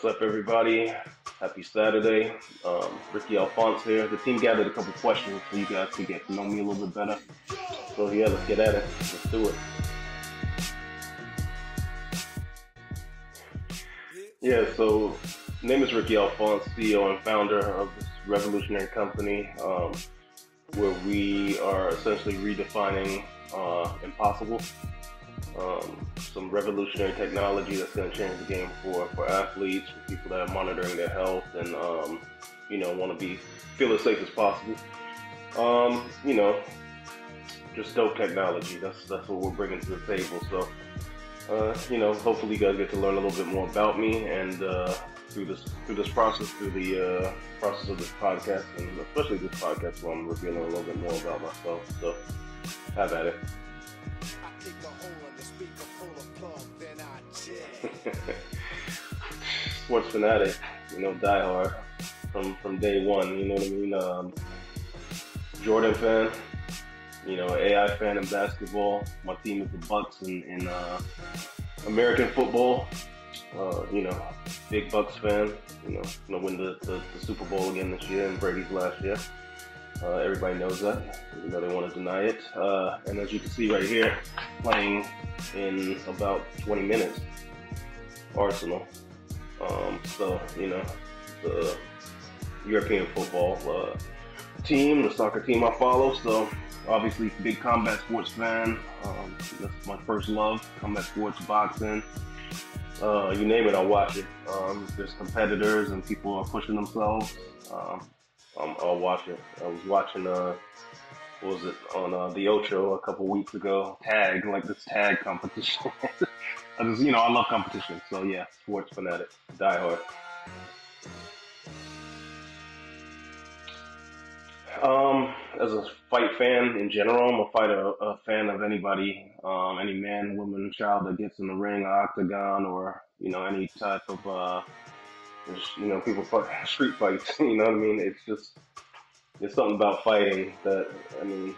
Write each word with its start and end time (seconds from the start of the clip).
What's 0.00 0.14
up, 0.14 0.22
everybody? 0.22 0.94
Happy 1.40 1.64
Saturday. 1.64 2.30
Um, 2.64 3.00
Ricky 3.12 3.36
Alphonse 3.36 3.82
here. 3.82 4.06
The 4.06 4.16
team 4.18 4.38
gathered 4.38 4.68
a 4.68 4.70
couple 4.70 4.92
questions 4.92 5.42
so 5.50 5.56
you 5.56 5.66
guys 5.66 5.88
can 5.92 6.04
get 6.04 6.24
to 6.28 6.34
know 6.34 6.44
me 6.44 6.60
a 6.60 6.62
little 6.62 6.86
bit 6.86 6.94
better. 6.94 7.18
So 7.96 8.08
yeah, 8.12 8.26
let's 8.26 8.46
get 8.46 8.60
at 8.60 8.76
it. 8.76 8.84
Let's 9.00 9.22
do 9.24 9.48
it. 9.48 9.54
Yeah, 14.40 14.66
so 14.76 15.16
name 15.64 15.82
is 15.82 15.92
Ricky 15.92 16.16
Alphonse, 16.16 16.62
CEO 16.76 17.10
and 17.10 17.18
founder 17.24 17.58
of 17.58 17.90
this 17.98 18.06
revolutionary 18.28 18.86
company, 18.86 19.50
um, 19.60 19.92
where 20.76 20.94
we 21.08 21.58
are 21.58 21.88
essentially 21.88 22.34
redefining 22.34 23.24
uh, 23.52 23.92
impossible 24.04 24.60
um, 25.58 26.06
some 26.16 26.50
revolutionary 26.50 27.12
technology 27.14 27.76
that's 27.76 27.94
going 27.94 28.10
to 28.10 28.16
change 28.16 28.38
the 28.38 28.44
game 28.44 28.70
for, 28.82 29.06
for 29.14 29.28
athletes, 29.28 29.88
for 29.90 30.10
people 30.10 30.30
that 30.30 30.48
are 30.48 30.54
monitoring 30.54 30.96
their 30.96 31.08
health 31.08 31.44
and, 31.54 31.74
um, 31.74 32.20
you 32.68 32.78
know, 32.78 32.92
want 32.94 33.18
to 33.18 33.26
be 33.26 33.36
feel 33.76 33.92
as 33.92 34.02
safe 34.02 34.20
as 34.20 34.30
possible. 34.30 34.74
Um, 35.56 36.08
you 36.24 36.34
know, 36.34 36.60
just 37.74 37.94
dope 37.94 38.16
technology. 38.16 38.76
That's 38.78 39.04
that's 39.04 39.28
what 39.28 39.40
we're 39.40 39.50
bringing 39.50 39.80
to 39.80 39.96
the 39.96 40.16
table. 40.16 40.40
So, 40.50 40.68
uh, 41.50 41.76
you 41.90 41.98
know, 41.98 42.12
hopefully 42.12 42.54
you 42.54 42.58
guys 42.58 42.76
get 42.76 42.90
to 42.90 42.96
learn 42.96 43.16
a 43.16 43.20
little 43.20 43.44
bit 43.44 43.52
more 43.52 43.68
about 43.68 43.98
me 43.98 44.26
and 44.26 44.62
uh, 44.62 44.94
through 45.28 45.46
this 45.46 45.64
through 45.86 45.94
this 45.94 46.08
process, 46.08 46.50
through 46.50 46.70
the 46.70 47.28
uh, 47.28 47.32
process 47.60 47.88
of 47.88 47.98
this 47.98 48.12
podcast, 48.20 48.64
and 48.76 48.88
especially 49.00 49.38
this 49.38 49.58
podcast, 49.60 50.02
where 50.02 50.12
I'm 50.12 50.28
revealing 50.28 50.58
a 50.58 50.64
little 50.64 50.82
bit 50.82 51.00
more 51.00 51.12
about 51.12 51.40
myself. 51.40 52.00
So, 52.00 52.14
have 52.94 53.12
at 53.12 53.26
it. 53.26 53.36
Sports 59.84 60.12
fanatic, 60.12 60.56
you 60.92 61.00
know, 61.00 61.14
diehard 61.14 61.74
from 62.32 62.54
from 62.56 62.78
day 62.78 63.04
one. 63.04 63.38
You 63.38 63.46
know 63.46 63.54
what 63.54 63.64
I 63.64 63.68
mean? 63.68 63.94
Um, 63.94 64.32
Jordan 65.62 65.94
fan, 65.94 66.30
you 67.26 67.36
know, 67.36 67.56
AI 67.56 67.88
fan 67.96 68.18
in 68.18 68.24
basketball. 68.26 69.04
My 69.24 69.34
team 69.36 69.62
is 69.62 69.70
the 69.70 69.78
Bucks 69.86 70.22
in, 70.22 70.42
in 70.44 70.68
uh, 70.68 71.00
American 71.86 72.28
football. 72.28 72.86
Uh, 73.56 73.84
you 73.92 74.02
know, 74.02 74.22
big 74.70 74.90
Bucs 74.90 75.18
fan. 75.20 75.52
You 75.86 75.96
know, 75.96 76.02
gonna 76.28 76.42
win 76.42 76.56
the, 76.56 76.78
the, 76.82 77.00
the, 77.14 77.26
Super 77.26 77.44
Bowl 77.46 77.70
again 77.70 77.90
this 77.90 78.08
year 78.08 78.28
and 78.28 78.38
Brady's 78.38 78.70
last 78.70 79.02
year. 79.02 79.16
Uh, 80.02 80.16
everybody 80.16 80.58
knows 80.58 80.80
that, 80.80 81.20
even 81.36 81.50
though 81.50 81.60
they 81.60 81.74
want 81.74 81.88
to 81.88 81.94
deny 81.94 82.22
it. 82.22 82.40
Uh, 82.54 82.98
and 83.06 83.18
as 83.18 83.32
you 83.32 83.40
can 83.40 83.50
see 83.50 83.70
right 83.70 83.82
here, 83.82 84.16
playing 84.62 85.04
in 85.54 85.98
about 86.06 86.42
20 86.60 86.82
minutes. 86.82 87.20
Arsenal. 88.36 88.86
Um, 89.60 90.00
so, 90.04 90.40
you 90.58 90.68
know, 90.68 90.84
the 91.42 91.76
European 92.66 93.06
football 93.14 93.58
uh, 93.68 93.96
team, 94.64 95.02
the 95.02 95.10
soccer 95.10 95.40
team 95.40 95.64
I 95.64 95.72
follow. 95.78 96.14
So, 96.14 96.48
obviously, 96.88 97.30
big 97.42 97.60
combat 97.60 98.00
sports 98.00 98.30
fan. 98.30 98.78
Um, 99.04 99.36
that's 99.60 99.86
my 99.86 99.98
first 100.06 100.28
love 100.28 100.66
combat 100.80 101.04
sports, 101.04 101.40
boxing. 101.44 102.02
Uh, 103.02 103.30
you 103.30 103.44
name 103.44 103.68
it, 103.68 103.74
I'll 103.74 103.86
watch 103.86 104.16
it. 104.16 104.26
Um, 104.52 104.86
there's 104.96 105.12
competitors 105.12 105.90
and 105.90 106.04
people 106.04 106.34
are 106.34 106.44
pushing 106.44 106.74
themselves. 106.74 107.36
Um, 107.72 108.08
I'll 108.58 108.98
watch 108.98 109.28
it. 109.28 109.38
I 109.62 109.68
was 109.68 109.84
watching, 109.84 110.26
uh, 110.26 110.54
was 111.42 111.64
it, 111.64 111.74
on 111.94 112.14
uh, 112.14 112.28
the 112.30 112.48
Ocho 112.48 112.94
a 112.94 112.98
couple 112.98 113.26
weeks 113.26 113.54
ago, 113.54 113.98
tag, 114.02 114.44
like 114.44 114.64
this 114.64 114.84
tag 114.86 115.20
competition. 115.20 115.90
I 116.78 116.84
just, 116.84 117.02
you 117.02 117.12
know, 117.12 117.18
I 117.18 117.30
love 117.30 117.46
competition. 117.48 118.00
So 118.10 118.22
yeah, 118.22 118.46
sports 118.62 118.92
fanatic, 118.94 119.28
die 119.58 119.78
hard. 119.78 119.98
Um, 124.82 125.34
as 125.60 125.72
a 125.72 125.84
fight 126.08 126.30
fan 126.38 126.76
in 126.76 126.90
general, 126.90 127.28
I'm 127.28 127.40
a 127.40 127.50
fighter, 127.50 127.92
a 128.00 128.16
fan 128.24 128.48
of 128.48 128.62
anybody, 128.62 129.32
um, 129.42 129.78
any 129.80 129.94
man, 129.94 130.36
woman, 130.36 130.70
child 130.72 131.06
that 131.06 131.18
gets 131.18 131.40
in 131.40 131.48
the 131.48 131.54
ring, 131.54 131.84
octagon, 131.84 132.64
or 132.64 133.02
you 133.18 133.30
know, 133.30 133.44
any 133.44 133.68
type 133.78 134.02
of, 134.08 134.26
uh, 134.26 134.62
you 135.76 135.86
know, 135.86 136.00
people 136.00 136.24
fight 136.24 136.46
street 136.66 136.94
fights. 136.94 137.32
You 137.40 137.56
know 137.56 137.64
what 137.64 137.74
I 137.74 137.76
mean? 137.76 138.00
It's 138.00 138.20
just, 138.26 138.58
it's 139.40 139.54
something 139.54 139.76
about 139.76 140.02
fighting 140.04 140.52
that 140.64 140.88
I 141.20 141.24
mean, 141.24 141.54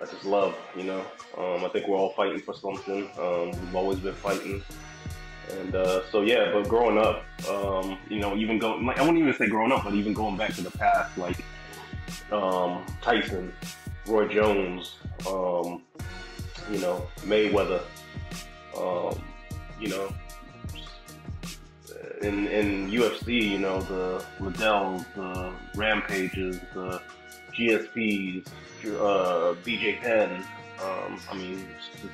I 0.00 0.06
just 0.06 0.24
love, 0.24 0.54
you 0.76 0.84
know. 0.84 1.00
Um, 1.38 1.64
I 1.64 1.68
think 1.68 1.86
we're 1.86 1.96
all 1.96 2.10
fighting 2.10 2.40
for 2.40 2.54
something. 2.54 3.08
Um, 3.18 3.50
we've 3.50 3.76
always 3.76 3.98
been 3.98 4.14
fighting. 4.14 4.62
And 5.50 5.74
uh, 5.74 6.02
so, 6.10 6.22
yeah, 6.22 6.50
but 6.52 6.68
growing 6.68 6.98
up, 6.98 7.22
um, 7.48 7.98
you 8.08 8.18
know, 8.18 8.36
even 8.36 8.58
going, 8.58 8.86
like, 8.86 8.98
I 8.98 9.02
wouldn't 9.02 9.18
even 9.18 9.34
say 9.34 9.46
growing 9.46 9.72
up, 9.72 9.84
but 9.84 9.94
even 9.94 10.12
going 10.12 10.36
back 10.36 10.54
to 10.54 10.62
the 10.62 10.70
past, 10.70 11.16
like 11.18 11.44
um, 12.32 12.84
Tyson, 13.02 13.52
Roy 14.06 14.26
Jones, 14.28 14.96
um, 15.28 15.82
you 16.70 16.78
know, 16.78 17.06
Mayweather, 17.20 17.82
um, 18.78 19.22
you 19.80 19.88
know, 19.88 20.12
in, 22.24 22.48
in 22.48 22.90
UFC, 22.90 23.50
you 23.50 23.58
know, 23.58 23.80
the 23.82 24.24
Liddells, 24.40 25.04
the 25.14 25.52
Rampages, 25.76 26.60
the 26.72 27.00
GSPs, 27.52 28.46
uh, 28.86 29.54
BJ 29.64 30.00
Penn. 30.00 30.44
Um, 30.82 31.20
I 31.30 31.36
mean, 31.36 31.66
just, 31.92 32.04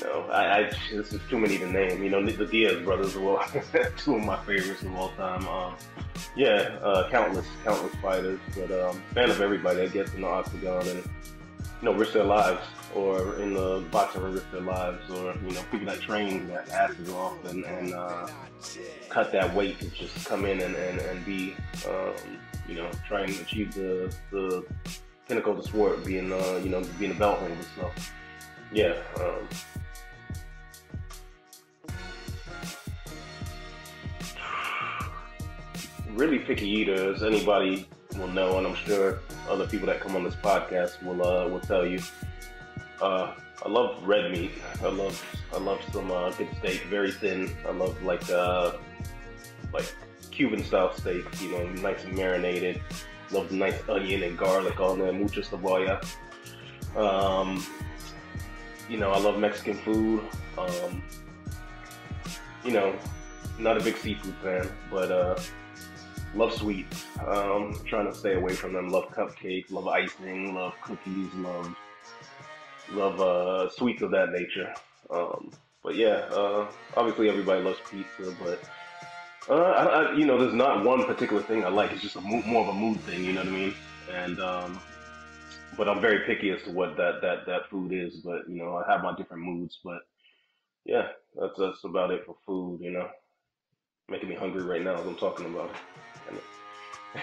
you 0.00 0.04
know, 0.04 0.22
I, 0.30 0.58
I 0.58 0.70
this 0.92 1.12
is 1.12 1.20
too 1.30 1.38
many 1.38 1.58
to 1.58 1.70
name. 1.70 2.02
You 2.02 2.10
know, 2.10 2.24
the 2.24 2.44
Diaz 2.44 2.82
brothers 2.82 3.16
were 3.16 3.38
two 3.96 4.16
of 4.16 4.24
my 4.24 4.36
favorites 4.44 4.82
of 4.82 4.94
all 4.94 5.10
time. 5.10 5.46
Um, 5.48 5.76
yeah, 6.34 6.78
uh, 6.82 7.08
countless, 7.10 7.46
countless 7.64 7.94
fighters, 7.96 8.40
but 8.54 8.70
um, 8.72 9.02
fan 9.14 9.30
of 9.30 9.40
everybody 9.40 9.80
that 9.80 9.92
gets 9.92 10.12
in 10.14 10.22
the 10.22 10.26
octagon 10.26 10.86
and 10.88 11.08
you 11.80 11.84
know 11.84 11.92
risk 11.92 12.12
their 12.12 12.24
lives, 12.24 12.62
or 12.94 13.36
in 13.40 13.54
the 13.54 13.84
boxing 13.90 14.22
ring 14.22 14.34
risk 14.34 14.50
their 14.50 14.60
lives, 14.60 15.10
or 15.10 15.34
you 15.46 15.52
know 15.52 15.62
people 15.70 15.86
that 15.86 16.00
train 16.00 16.46
that 16.48 16.68
asses 16.70 17.10
off 17.10 17.44
and, 17.46 17.64
and 17.64 17.94
uh, 17.94 18.28
cut 19.08 19.32
that 19.32 19.54
weight 19.54 19.78
to 19.80 19.88
just 19.90 20.26
come 20.26 20.44
in 20.44 20.60
and, 20.60 20.74
and, 20.74 21.00
and 21.00 21.24
be 21.24 21.54
um, 21.88 22.14
you 22.68 22.74
know 22.76 22.90
try 23.06 23.22
and 23.22 23.30
achieve 23.40 23.74
the 23.74 24.14
the 24.30 24.64
pinnacle 25.28 25.52
of 25.52 25.58
the 25.62 25.68
sport, 25.68 26.04
being 26.04 26.32
uh, 26.32 26.60
you 26.62 26.70
know 26.70 26.82
being 26.98 27.10
a 27.10 27.14
belt 27.14 27.38
holder. 27.38 27.54
So 27.76 27.90
yeah. 28.72 28.94
Um, 29.20 29.48
really 36.14 36.38
picky 36.38 36.68
eater, 36.68 37.12
as 37.12 37.22
anybody 37.22 37.86
will 38.18 38.28
know, 38.28 38.58
and 38.58 38.66
I'm 38.66 38.74
sure 38.74 39.20
other 39.48 39.66
people 39.66 39.86
that 39.86 40.00
come 40.00 40.16
on 40.16 40.24
this 40.24 40.34
podcast 40.36 41.02
will 41.02 41.26
uh, 41.26 41.48
will 41.48 41.60
tell 41.60 41.86
you. 41.86 42.00
Uh, 43.00 43.34
I 43.64 43.68
love 43.68 44.02
red 44.06 44.30
meat. 44.30 44.52
I 44.82 44.88
love 44.88 45.22
I 45.54 45.58
love 45.58 45.80
some 45.92 46.10
uh, 46.10 46.30
good 46.32 46.48
steak, 46.58 46.84
very 46.84 47.12
thin. 47.12 47.54
I 47.66 47.72
love 47.72 48.02
like 48.02 48.28
uh, 48.30 48.72
like 49.72 49.94
Cuban 50.30 50.62
style 50.64 50.94
steak, 50.94 51.24
you 51.40 51.50
know, 51.50 51.66
nice 51.80 52.04
and 52.04 52.14
marinated. 52.14 52.82
Love 53.30 53.48
the 53.48 53.56
nice 53.56 53.80
onion 53.88 54.22
and 54.22 54.38
garlic 54.38 54.78
on 54.80 54.98
there, 54.98 55.12
mucho 55.12 55.40
cebolla. 55.40 56.04
Um, 56.96 57.64
you 58.88 58.98
know, 58.98 59.10
I 59.10 59.18
love 59.18 59.38
Mexican 59.38 59.74
food. 59.78 60.22
Um, 60.56 61.02
you 62.64 62.72
know, 62.72 62.94
not 63.58 63.76
a 63.76 63.80
big 63.80 63.96
seafood 63.96 64.34
fan, 64.42 64.68
but 64.90 65.10
uh, 65.10 65.36
love 66.36 66.52
sweets. 66.52 67.04
Um, 67.26 67.78
trying 67.86 68.06
to 68.06 68.14
stay 68.14 68.34
away 68.34 68.54
from 68.54 68.72
them. 68.72 68.90
Love 68.90 69.08
cupcakes, 69.08 69.70
love 69.70 69.88
icing, 69.88 70.54
love 70.54 70.74
cookies, 70.82 71.32
love 71.34 71.74
love 72.92 73.20
uh, 73.20 73.70
sweets 73.70 74.02
of 74.02 74.10
that 74.12 74.30
nature. 74.30 74.72
Um, 75.10 75.50
but 75.82 75.96
yeah, 75.96 76.28
uh, 76.30 76.68
obviously 76.96 77.28
everybody 77.28 77.62
loves 77.62 77.78
pizza, 77.90 78.34
but 78.42 78.62
uh, 79.48 79.54
I, 79.54 79.84
I, 79.84 80.12
you 80.14 80.26
know, 80.26 80.38
there's 80.38 80.54
not 80.54 80.84
one 80.84 81.04
particular 81.04 81.42
thing 81.42 81.64
I 81.64 81.68
like. 81.68 81.92
It's 81.92 82.02
just 82.02 82.16
a 82.16 82.20
mo- 82.20 82.42
more 82.42 82.62
of 82.62 82.74
a 82.74 82.78
mood 82.78 83.00
thing. 83.00 83.24
You 83.24 83.32
know 83.32 83.40
what 83.40 83.48
I 83.48 83.52
mean? 83.52 83.74
And 84.12 84.40
um, 84.40 84.80
but 85.76 85.88
I'm 85.88 86.00
very 86.00 86.26
picky 86.26 86.50
as 86.50 86.62
to 86.64 86.72
what 86.72 86.96
that 86.96 87.20
that 87.22 87.46
that 87.46 87.70
food 87.70 87.92
is. 87.92 88.16
But 88.16 88.48
you 88.48 88.56
know, 88.56 88.76
I 88.76 88.90
have 88.90 89.02
my 89.02 89.14
different 89.16 89.44
moods. 89.44 89.78
But 89.84 90.00
yeah, 90.84 91.08
that's 91.40 91.58
that's 91.58 91.84
about 91.84 92.10
it 92.10 92.24
for 92.26 92.36
food. 92.44 92.80
You 92.80 92.90
know, 92.90 93.08
making 94.08 94.28
me 94.28 94.34
hungry 94.34 94.62
right 94.62 94.82
now 94.82 94.94
as 94.94 95.06
I'm 95.06 95.16
talking 95.16 95.46
about 95.46 95.70
it. 95.70 95.76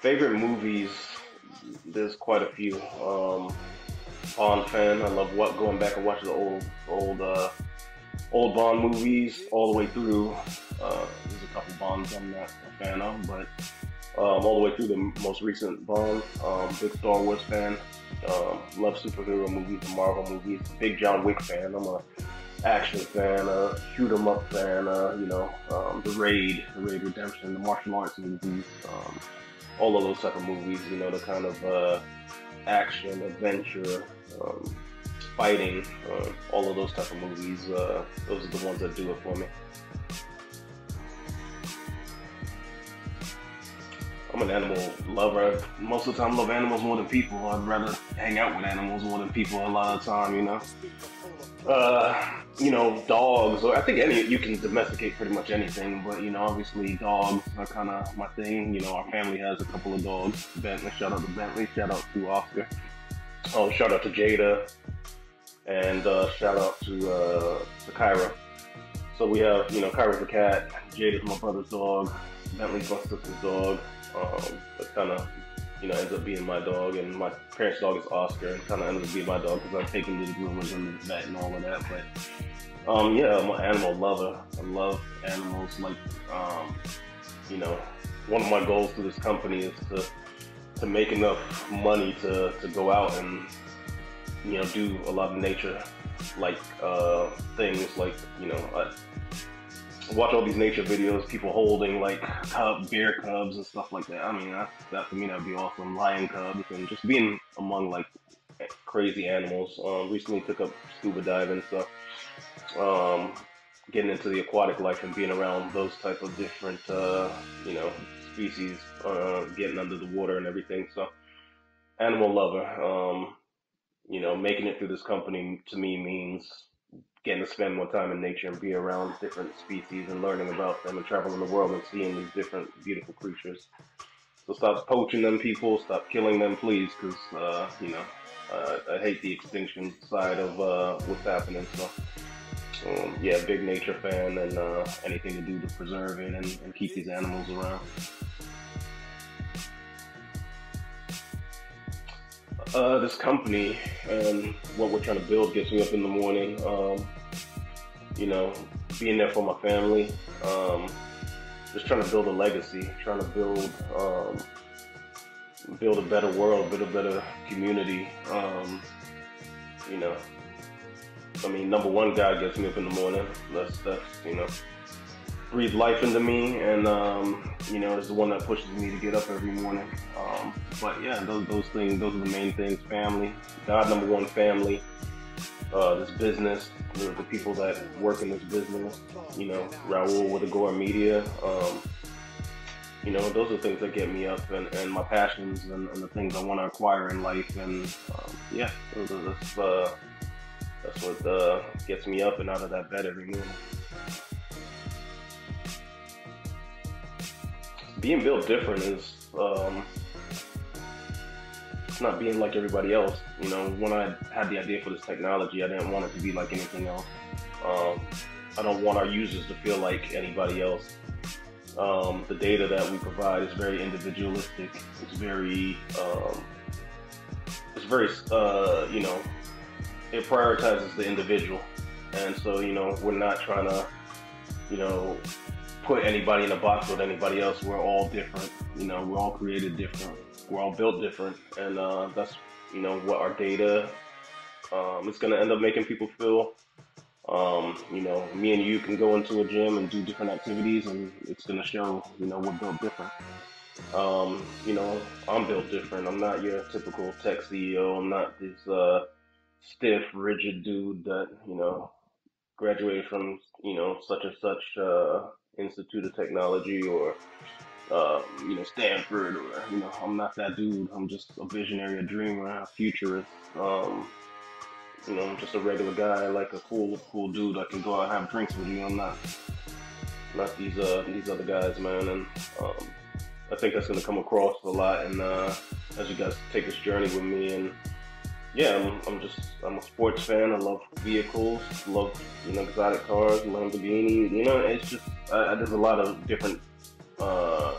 Favorite 0.00 0.38
movies? 0.38 0.90
There's 1.84 2.16
quite 2.16 2.42
a 2.42 2.46
few. 2.46 2.80
Um, 3.02 3.52
Bond 4.36 4.68
fan. 4.70 5.02
I 5.02 5.08
love 5.08 5.34
what 5.34 5.58
going 5.58 5.78
back 5.78 5.96
and 5.96 6.06
watching 6.06 6.28
the 6.28 6.34
old 6.34 6.64
old 6.88 7.20
uh, 7.20 7.50
old 8.32 8.54
Bond 8.54 8.80
movies 8.80 9.42
all 9.50 9.72
the 9.72 9.78
way 9.78 9.86
through. 9.86 10.32
Uh, 10.80 11.04
there's 11.28 11.42
a 11.42 11.46
couple 11.52 11.74
Bonds 11.78 12.14
I'm 12.14 12.30
not 12.32 12.50
a 12.50 12.84
fan 12.84 13.02
of, 13.02 13.26
but 13.26 13.46
um, 14.16 14.44
all 14.44 14.60
the 14.60 14.70
way 14.70 14.76
through 14.76 14.88
the 14.88 14.96
most 15.22 15.42
recent 15.42 15.86
Bond. 15.86 16.22
Um, 16.44 16.68
big 16.80 16.92
Star 16.96 17.20
Wars 17.22 17.42
fan. 17.42 17.76
Um, 18.26 18.58
love 18.78 18.96
superhero 18.96 19.48
movies 19.48 19.86
and 19.86 19.96
Marvel 19.96 20.26
movies. 20.28 20.60
Big 20.78 20.98
John 20.98 21.24
Wick 21.24 21.40
fan. 21.42 21.74
I'm 21.74 21.84
a 21.84 22.02
action 22.64 23.00
fan, 23.00 23.48
a 23.48 23.76
shoot 23.94 24.12
'em 24.12 24.28
up 24.28 24.50
fan. 24.52 24.86
Uh, 24.88 25.16
you 25.18 25.26
know, 25.26 25.52
um, 25.70 26.02
the 26.04 26.10
Raid, 26.10 26.64
the 26.74 26.82
Raid 26.82 27.02
Redemption, 27.02 27.54
the 27.54 27.58
martial 27.60 27.94
arts 27.94 28.18
movies. 28.18 28.64
Um, 28.88 29.20
all 29.78 29.96
of 29.96 30.04
those 30.04 30.20
type 30.20 30.36
of 30.36 30.44
movies. 30.44 30.80
You 30.90 30.98
know, 30.98 31.10
the 31.10 31.18
kind 31.20 31.46
of 31.46 31.64
uh, 31.64 32.00
action, 32.66 33.22
adventure, 33.22 34.04
um, 34.40 34.76
fighting, 35.36 35.86
uh, 36.10 36.26
all 36.52 36.68
of 36.68 36.76
those 36.76 36.92
type 36.92 37.10
of 37.10 37.16
movies. 37.18 37.68
Uh, 37.70 38.04
those 38.28 38.44
are 38.44 38.48
the 38.48 38.66
ones 38.66 38.80
that 38.80 38.94
do 38.94 39.10
it 39.10 39.16
for 39.22 39.34
me. 39.36 39.46
I'm 44.32 44.42
an 44.42 44.50
animal 44.50 44.92
lover. 45.08 45.60
Most 45.80 46.06
of 46.06 46.16
the 46.16 46.22
time, 46.22 46.32
I 46.32 46.36
love 46.36 46.50
animals 46.50 46.82
more 46.82 46.96
than 46.96 47.06
people. 47.06 47.48
I'd 47.48 47.66
rather 47.66 47.92
hang 48.16 48.38
out 48.38 48.54
with 48.56 48.64
animals 48.64 49.02
more 49.02 49.18
than 49.18 49.32
people 49.32 49.66
a 49.66 49.68
lot 49.68 49.96
of 49.96 50.04
the 50.04 50.10
time, 50.10 50.36
you 50.36 50.42
know. 50.42 50.60
Uh, 51.66 52.40
you 52.58 52.70
know, 52.70 53.02
dogs, 53.06 53.62
or 53.62 53.76
I 53.76 53.80
think 53.80 53.98
any 53.98 54.20
you 54.22 54.38
can 54.38 54.58
domesticate 54.60 55.14
pretty 55.14 55.32
much 55.32 55.50
anything, 55.50 56.02
but 56.06 56.22
you 56.22 56.30
know, 56.30 56.42
obviously 56.42 56.96
dogs 56.96 57.42
are 57.56 57.66
kind 57.66 57.90
of 57.90 58.16
my 58.16 58.26
thing. 58.28 58.74
You 58.74 58.80
know, 58.80 58.96
our 58.96 59.10
family 59.10 59.38
has 59.38 59.60
a 59.60 59.64
couple 59.66 59.94
of 59.94 60.02
dogs. 60.02 60.46
Bentley, 60.56 60.90
shout 60.98 61.12
out 61.12 61.24
to 61.24 61.30
Bentley, 61.30 61.68
shout 61.74 61.90
out 61.90 62.04
to 62.14 62.28
Oscar. 62.28 62.66
Oh, 63.54 63.70
shout 63.70 63.92
out 63.92 64.02
to 64.02 64.10
Jada, 64.10 64.70
and 65.66 66.06
uh, 66.06 66.30
shout 66.32 66.58
out 66.58 66.80
to 66.82 67.10
uh, 67.10 67.58
to 67.86 67.92
Kyra. 67.92 68.32
So 69.18 69.26
we 69.26 69.40
have, 69.40 69.70
you 69.70 69.82
know, 69.82 69.90
Kyra's 69.90 70.18
the 70.18 70.26
cat, 70.26 70.70
Jada's 70.92 71.22
my 71.24 71.36
brother's 71.36 71.68
dog, 71.68 72.10
Bentley's 72.56 72.90
my 72.90 72.96
sister's 73.00 73.42
dog. 73.42 73.78
Um, 74.16 74.42
that 74.78 74.94
kind 74.94 75.10
of, 75.10 75.28
you 75.82 75.88
know, 75.88 75.94
ends 75.94 76.12
up 76.12 76.24
being 76.24 76.44
my 76.44 76.60
dog, 76.60 76.96
and 76.96 77.14
my 77.14 77.30
parents' 77.56 77.80
dog 77.80 77.98
is 77.98 78.06
Oscar, 78.10 78.54
and 78.54 78.66
kind 78.66 78.82
of 78.82 78.88
ends 78.88 79.08
up 79.08 79.14
being 79.14 79.26
my 79.26 79.38
dog 79.38 79.62
because 79.62 79.82
I've 79.82 79.92
taken 79.92 80.20
to 80.20 80.26
the 80.26 80.32
groomers 80.38 80.74
and 80.74 81.00
the 81.00 81.06
vet 81.06 81.26
and 81.26 81.36
all 81.36 81.54
of 81.54 81.62
that. 81.62 81.82
But 81.88 82.92
um, 82.92 83.16
yeah, 83.16 83.38
I'm 83.38 83.50
an 83.50 83.60
animal 83.60 83.94
lover. 83.94 84.40
I 84.58 84.62
love 84.62 85.00
animals. 85.26 85.78
Like, 85.80 85.96
um, 86.32 86.74
you 87.48 87.56
know, 87.56 87.78
one 88.26 88.42
of 88.42 88.50
my 88.50 88.64
goals 88.64 88.92
to 88.94 89.02
this 89.02 89.18
company 89.18 89.60
is 89.60 89.72
to 89.88 90.04
to 90.76 90.86
make 90.86 91.12
enough 91.12 91.70
money 91.70 92.16
to 92.22 92.52
to 92.60 92.68
go 92.68 92.90
out 92.90 93.16
and 93.18 93.46
you 94.44 94.52
know 94.52 94.64
do 94.64 94.98
a 95.06 95.10
lot 95.10 95.32
of 95.32 95.38
nature 95.38 95.82
like 96.38 96.58
uh, 96.82 97.30
things 97.56 97.96
like 97.96 98.14
you 98.40 98.46
know. 98.46 98.70
I, 98.74 98.92
watch 100.14 100.34
all 100.34 100.44
these 100.44 100.56
nature 100.56 100.82
videos, 100.82 101.26
people 101.28 101.52
holding 101.52 102.00
like 102.00 102.20
cub, 102.20 102.90
bear 102.90 103.20
cubs 103.20 103.56
and 103.56 103.66
stuff 103.66 103.92
like 103.92 104.06
that. 104.06 104.24
I 104.24 104.32
mean, 104.32 104.50
that, 104.52 104.70
that 104.90 105.06
for 105.06 105.16
me 105.16 105.26
that'd 105.26 105.44
be 105.44 105.54
awesome. 105.54 105.96
Lion 105.96 106.28
cubs 106.28 106.64
and 106.70 106.88
just 106.88 107.06
being 107.06 107.38
among 107.58 107.90
like 107.90 108.06
crazy 108.86 109.26
animals. 109.26 109.80
Um, 109.84 110.10
recently 110.10 110.40
took 110.42 110.60
up 110.60 110.72
scuba 110.98 111.22
diving 111.22 111.62
stuff. 111.68 111.88
Um, 112.78 113.32
getting 113.92 114.10
into 114.10 114.28
the 114.28 114.40
aquatic 114.40 114.80
life 114.80 115.02
and 115.02 115.14
being 115.14 115.30
around 115.30 115.72
those 115.72 115.96
type 115.96 116.22
of 116.22 116.36
different, 116.36 116.80
uh, 116.88 117.30
you 117.66 117.74
know, 117.74 117.90
species, 118.32 118.78
uh, 119.04 119.44
getting 119.56 119.78
under 119.78 119.96
the 119.96 120.06
water 120.06 120.38
and 120.38 120.46
everything. 120.46 120.86
So, 120.94 121.08
animal 121.98 122.32
lover. 122.32 122.64
Um, 122.82 123.34
you 124.08 124.20
know, 124.20 124.36
making 124.36 124.66
it 124.66 124.78
through 124.78 124.88
this 124.88 125.02
company 125.02 125.62
to 125.68 125.76
me 125.76 125.96
means 126.02 126.48
getting 127.24 127.44
to 127.44 127.50
spend 127.50 127.76
more 127.76 127.90
time 127.92 128.12
in 128.12 128.20
nature 128.20 128.48
and 128.48 128.60
be 128.60 128.72
around 128.72 129.14
different 129.20 129.56
species 129.58 130.08
and 130.08 130.22
learning 130.22 130.48
about 130.48 130.82
them 130.84 130.96
and 130.96 131.06
traveling 131.06 131.38
the 131.38 131.52
world 131.52 131.70
and 131.70 131.82
seeing 131.90 132.16
these 132.16 132.32
different 132.34 132.68
beautiful 132.84 133.14
creatures. 133.14 133.68
So 134.46 134.54
stop 134.54 134.88
poaching 134.88 135.22
them 135.22 135.38
people, 135.38 135.78
stop 135.78 136.08
killing 136.10 136.38
them, 136.38 136.56
please, 136.56 136.90
because 137.00 137.18
uh, 137.36 137.70
you 137.80 137.88
know 137.88 138.04
uh, 138.52 138.78
I 138.92 138.98
hate 138.98 139.22
the 139.22 139.32
extinction 139.32 139.94
side 140.08 140.38
of 140.38 140.60
uh, 140.60 140.98
what's 141.06 141.22
happening. 141.22 141.66
So 141.74 141.90
um, 142.86 143.16
yeah, 143.20 143.44
big 143.44 143.62
nature 143.62 143.94
fan 144.00 144.38
and 144.38 144.56
uh, 144.56 144.86
anything 145.04 145.32
to 145.32 145.42
do 145.42 145.60
to 145.60 145.66
preserve 145.74 146.18
it 146.18 146.34
and, 146.34 146.58
and 146.64 146.74
keep 146.74 146.94
these 146.94 147.08
animals 147.08 147.48
around. 147.50 147.80
Uh, 152.72 153.00
this 153.00 153.16
company 153.16 153.76
and 154.08 154.54
what 154.76 154.90
we're 154.90 155.00
trying 155.00 155.18
to 155.18 155.26
build 155.26 155.52
gets 155.52 155.72
me 155.72 155.82
up 155.82 155.92
in 155.92 156.02
the 156.02 156.08
morning. 156.08 156.64
Um, 156.64 157.04
you 158.16 158.26
know, 158.26 158.52
being 159.00 159.18
there 159.18 159.30
for 159.30 159.42
my 159.42 159.60
family, 159.60 160.12
um, 160.44 160.86
just 161.72 161.86
trying 161.86 162.00
to 162.00 162.08
build 162.08 162.28
a 162.28 162.30
legacy, 162.30 162.88
trying 163.02 163.18
to 163.18 163.24
build 163.26 163.70
um, 163.98 164.38
build 165.80 165.98
a 165.98 166.02
better 166.02 166.30
world, 166.32 166.70
build 166.70 166.82
a 166.82 166.86
better 166.86 167.22
community. 167.48 168.08
Um, 168.30 168.80
you 169.90 169.96
know, 169.96 170.16
I 171.44 171.48
mean, 171.48 171.70
number 171.70 171.88
one, 171.88 172.14
God 172.14 172.38
gets 172.38 172.56
me 172.56 172.68
up 172.68 172.76
in 172.76 172.88
the 172.88 172.94
morning. 172.94 173.26
That's 173.52 173.78
that's 173.78 174.02
you 174.24 174.36
know, 174.36 174.46
breathe 175.50 175.74
life 175.74 176.02
into 176.02 176.20
me, 176.20 176.58
and 176.58 176.86
um, 176.86 177.54
you 177.70 177.78
know, 177.78 177.98
is 177.98 178.08
the 178.08 178.14
one 178.14 178.30
that 178.30 178.44
pushes 178.44 178.68
me 178.70 178.90
to 178.90 178.98
get 178.98 179.14
up 179.14 179.28
every 179.30 179.50
morning. 179.50 179.86
Um, 180.16 180.54
but 180.80 181.00
yeah, 181.02 181.20
those 181.20 181.46
those 181.46 181.66
things, 181.66 181.98
those 181.98 182.14
are 182.14 182.18
the 182.18 182.30
main 182.30 182.52
things. 182.52 182.80
Family, 182.88 183.32
God, 183.66 183.88
number 183.88 184.06
one, 184.06 184.26
family. 184.26 184.82
Uh, 185.72 185.94
this 185.94 186.10
business, 186.10 186.70
the, 186.94 187.10
the, 187.10 187.22
people 187.22 187.54
that 187.54 187.78
work 188.00 188.22
in 188.22 188.30
this 188.30 188.42
business, 188.42 188.98
you 189.36 189.46
know, 189.46 189.68
Raul 189.86 190.28
with 190.28 190.42
Agora 190.42 190.72
Media. 190.72 191.22
Um, 191.44 191.80
you 193.04 193.12
know, 193.12 193.30
those 193.30 193.52
are 193.52 193.56
things 193.56 193.78
that 193.78 193.94
get 193.94 194.12
me 194.12 194.26
up 194.26 194.50
and, 194.50 194.66
and 194.74 194.90
my 194.90 195.04
passions 195.04 195.64
and, 195.66 195.88
and 195.88 196.02
the 196.02 196.08
things 196.08 196.34
I 196.34 196.42
want 196.42 196.58
to 196.58 196.64
acquire 196.64 197.08
in 197.10 197.22
life. 197.22 197.56
And 197.56 197.84
um, 198.12 198.36
yeah, 198.52 198.70
that's, 198.96 199.56
uh, 199.56 199.94
that's 200.82 201.02
what 201.02 201.24
uh, 201.24 201.62
gets 201.86 202.06
me 202.08 202.20
up 202.20 202.40
and 202.40 202.50
out 202.50 202.62
of 202.62 202.70
that 202.70 202.90
bed 202.90 203.06
every 203.06 203.26
morning. 203.26 203.48
Being 208.00 208.22
built 208.22 208.46
different 208.46 208.82
is 208.82 209.14
um, 209.38 209.84
not 212.00 212.18
being 212.18 212.40
like 212.40 212.56
everybody 212.56 212.92
else. 212.92 213.18
You 213.40 213.50
know, 213.50 213.70
when 213.70 213.92
I 213.92 214.14
had 214.32 214.50
the 214.50 214.58
idea 214.58 214.82
for 214.82 214.90
this 214.90 215.02
technology, 215.02 215.62
I 215.62 215.68
didn't 215.68 215.90
want 215.90 216.06
it 216.06 216.14
to 216.14 216.20
be 216.20 216.32
like 216.32 216.52
anything 216.52 216.86
else. 216.86 217.04
Um, 217.64 218.00
I 218.58 218.62
don't 218.62 218.82
want 218.82 218.98
our 218.98 219.06
users 219.06 219.46
to 219.46 219.54
feel 219.54 219.78
like 219.78 220.14
anybody 220.14 220.62
else. 220.62 220.96
Um, 221.78 222.24
the 222.28 222.34
data 222.34 222.66
that 222.68 222.90
we 222.90 222.98
provide 222.98 223.42
is 223.42 223.52
very 223.54 223.82
individualistic. 223.82 224.70
It's 225.02 225.16
very, 225.16 225.76
um, 226.00 226.42
it's 227.76 227.84
very, 227.84 228.08
uh, 228.30 228.88
you 228.90 229.00
know, 229.00 229.18
it 230.12 230.24
prioritizes 230.24 230.94
the 230.96 231.06
individual, 231.06 231.60
and 232.12 232.34
so 232.36 232.58
you 232.60 232.72
know 232.72 232.98
we're 233.02 233.12
not 233.12 233.40
trying 233.40 233.68
to, 233.68 233.86
you 234.70 234.76
know, 234.76 235.16
put 235.90 236.04
anybody 236.04 236.44
in 236.44 236.52
a 236.52 236.56
box 236.56 236.88
with 236.88 237.00
anybody 237.00 237.40
else. 237.40 237.64
We're 237.64 237.82
all 237.82 238.08
different. 238.10 238.48
You 238.76 238.86
know, 238.86 239.04
we're 239.04 239.18
all 239.18 239.32
created 239.32 239.76
different. 239.76 240.16
We're 240.48 240.60
all 240.60 240.72
built 240.72 241.02
different, 241.02 241.36
and 241.58 241.80
uh, 241.80 242.10
that's 242.14 242.32
you 242.72 242.80
know 242.80 243.00
what 243.00 243.20
our 243.20 243.34
data 243.34 243.90
um, 244.70 245.12
going 245.18 245.32
to 245.32 245.40
end 245.40 245.50
up 245.50 245.60
making 245.60 245.86
people 245.86 246.08
feel. 246.16 246.52
Um, 247.28 247.76
you 247.92 248.02
know, 248.02 248.24
me 248.34 248.52
and 248.52 248.64
you 248.64 248.78
can 248.78 248.98
go 248.98 249.16
into 249.16 249.40
a 249.40 249.44
gym 249.44 249.78
and 249.78 249.90
do 249.90 250.00
different 250.04 250.30
activities, 250.30 250.86
and 250.86 251.10
it's 251.22 251.42
to 251.42 251.60
show. 251.64 252.04
You 252.20 252.26
know, 252.26 252.38
we're 252.38 252.52
built 252.52 252.80
different. 252.80 253.10
Um, 253.92 254.46
you 254.64 254.74
know, 254.74 255.00
I'm 255.28 255.48
built 255.48 255.72
different. 255.72 256.06
I'm 256.06 256.20
not 256.20 256.40
your 256.40 256.62
typical 256.70 257.12
tech 257.20 257.40
CEO. 257.40 257.98
I'm 257.98 258.08
not 258.08 258.38
this 258.38 258.64
uh, 258.68 259.06
stiff, 259.60 260.02
rigid 260.14 260.62
dude 260.62 261.02
that 261.02 261.26
you 261.48 261.56
know 261.56 261.90
graduated 262.56 263.06
from 263.06 263.40
you 263.64 263.74
know 263.74 263.98
such 264.06 264.22
and 264.22 264.36
such 264.40 264.62
uh, 264.80 265.22
Institute 265.60 266.04
of 266.04 266.14
Technology 266.14 266.82
or 266.82 267.14
uh, 267.90 268.22
you 268.42 268.56
know 268.56 268.64
Stanford 268.64 269.36
or 269.36 269.62
you 269.70 269.78
know 269.78 269.90
I'm 270.02 270.16
not 270.16 270.34
that 270.36 270.56
dude. 270.56 270.88
I'm 270.94 271.08
just 271.08 271.32
a 271.38 271.46
visionary, 271.46 271.98
a 271.98 272.02
dreamer, 272.02 272.48
a 272.48 272.66
futurist. 272.66 273.28
Um, 273.58 274.06
you 275.08 275.14
know, 275.14 275.22
I'm 275.22 275.36
just 275.38 275.54
a 275.54 275.60
regular 275.60 275.94
guy, 275.94 276.28
like 276.28 276.52
a 276.52 276.60
cool, 276.60 276.98
cool 277.10 277.28
dude. 277.28 277.56
I 277.56 277.64
can 277.64 277.80
go 277.80 277.94
out 277.94 278.04
and 278.04 278.12
have 278.12 278.30
drinks 278.30 278.54
with 278.56 278.68
you. 278.68 278.84
I'm 278.84 278.96
not, 278.96 279.16
not 280.36 280.56
these 280.58 280.78
uh 280.78 281.04
these 281.06 281.28
other 281.28 281.44
guys, 281.44 281.78
man. 281.78 282.08
And 282.08 282.26
um, 282.60 282.74
I 283.50 283.56
think 283.56 283.74
that's 283.74 283.88
gonna 283.88 284.00
come 284.00 284.18
across 284.18 284.56
a 284.64 284.70
lot. 284.70 285.06
And 285.06 285.20
uh, 285.20 285.54
as 285.98 286.08
you 286.08 286.16
guys 286.16 286.36
take 286.52 286.66
this 286.66 286.76
journey 286.76 287.06
with 287.06 287.22
me 287.22 287.54
and 287.54 287.72
yeah, 288.54 288.76
I'm, 288.76 289.00
I'm 289.06 289.20
just 289.20 289.38
I'm 289.64 289.78
a 289.78 289.82
sports 289.82 290.24
fan. 290.24 290.52
I 290.52 290.56
love 290.56 290.80
vehicles, 290.96 291.60
love 291.86 292.20
you 292.46 292.54
know 292.54 292.62
exotic 292.62 293.06
cars, 293.06 293.40
Lamborghini. 293.42 294.30
You 294.30 294.44
know, 294.44 294.58
it's 294.58 294.90
just 294.90 295.04
I, 295.32 295.52
I, 295.52 295.54
there's 295.54 295.70
a 295.70 295.76
lot 295.76 296.00
of 296.00 296.26
different 296.26 296.60
uh, 297.18 297.74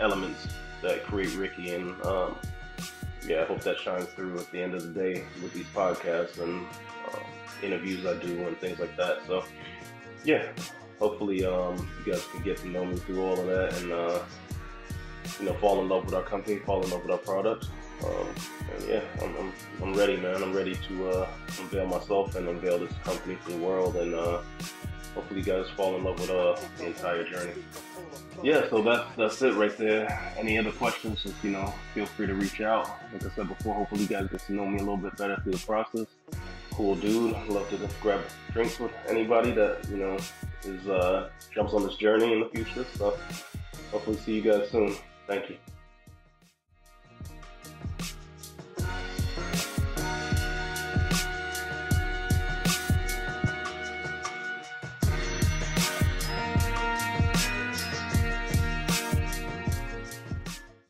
elements 0.00 0.46
that 0.82 1.04
create 1.04 1.34
Ricky, 1.34 1.74
and 1.74 2.00
um, 2.06 2.36
yeah, 3.26 3.42
I 3.42 3.44
hope 3.46 3.60
that 3.62 3.78
shines 3.78 4.06
through 4.10 4.38
at 4.38 4.50
the 4.52 4.60
end 4.60 4.74
of 4.74 4.82
the 4.82 5.00
day 5.00 5.24
with 5.42 5.52
these 5.54 5.66
podcasts 5.74 6.38
and 6.40 6.66
uh, 7.08 7.18
interviews 7.62 8.06
I 8.06 8.14
do 8.18 8.46
and 8.46 8.56
things 8.58 8.78
like 8.78 8.96
that. 8.96 9.26
So 9.26 9.44
yeah, 10.24 10.46
hopefully 11.00 11.44
um, 11.44 11.88
you 12.04 12.12
guys 12.12 12.24
can 12.26 12.42
get 12.42 12.58
to 12.58 12.68
know 12.68 12.84
me 12.84 12.96
through 12.96 13.24
all 13.24 13.38
of 13.38 13.46
that 13.46 13.80
and. 13.82 13.92
Uh, 13.92 14.18
you 15.40 15.46
know, 15.46 15.54
fall 15.54 15.80
in 15.80 15.88
love 15.88 16.04
with 16.04 16.14
our 16.14 16.22
company, 16.22 16.58
fall 16.58 16.82
in 16.82 16.90
love 16.90 17.02
with 17.02 17.10
our 17.10 17.18
product. 17.18 17.68
Um, 18.04 18.28
and 18.76 18.88
yeah, 18.88 19.02
I'm, 19.20 19.36
I'm, 19.36 19.52
I'm, 19.82 19.94
ready, 19.94 20.16
man. 20.16 20.42
I'm 20.42 20.52
ready 20.52 20.74
to 20.88 21.10
uh, 21.10 21.28
unveil 21.60 21.86
myself 21.86 22.34
and 22.34 22.48
unveil 22.48 22.78
this 22.78 22.92
company 23.04 23.38
to 23.46 23.52
the 23.52 23.58
world, 23.58 23.96
and 23.96 24.14
uh, 24.14 24.40
hopefully, 25.14 25.40
you 25.40 25.46
guys 25.46 25.68
fall 25.70 25.96
in 25.96 26.04
love 26.04 26.18
with 26.18 26.30
uh, 26.30 26.56
the 26.78 26.86
entire 26.86 27.24
journey. 27.24 27.52
Yeah, 28.42 28.68
so 28.70 28.82
that's 28.82 29.04
that's 29.16 29.42
it 29.42 29.54
right 29.54 29.76
there. 29.76 30.34
Any 30.36 30.58
other 30.58 30.72
questions? 30.72 31.22
Just 31.22 31.42
you 31.44 31.50
know, 31.50 31.72
feel 31.94 32.06
free 32.06 32.26
to 32.26 32.34
reach 32.34 32.60
out. 32.60 32.90
Like 33.12 33.24
I 33.24 33.30
said 33.36 33.48
before, 33.48 33.74
hopefully, 33.74 34.02
you 34.02 34.08
guys 34.08 34.28
get 34.28 34.40
to 34.40 34.52
know 34.52 34.66
me 34.66 34.76
a 34.76 34.80
little 34.80 34.96
bit 34.96 35.16
better 35.16 35.36
through 35.42 35.52
the 35.52 35.66
process. 35.66 36.06
Cool 36.72 36.96
dude. 36.96 37.32
Love 37.48 37.68
to 37.70 37.78
just 37.78 38.00
grab 38.00 38.20
drinks 38.52 38.80
with 38.80 38.92
anybody 39.06 39.52
that 39.52 39.86
you 39.90 39.98
know 39.98 40.16
is 40.64 40.88
uh, 40.88 41.28
jumps 41.54 41.72
on 41.72 41.84
this 41.84 41.96
journey 41.96 42.32
in 42.32 42.40
the 42.40 42.48
future. 42.48 42.84
So 42.96 43.16
hopefully, 43.92 44.16
see 44.16 44.34
you 44.34 44.42
guys 44.42 44.70
soon. 44.70 44.96
Thank 45.28 45.50
you. 45.50 45.56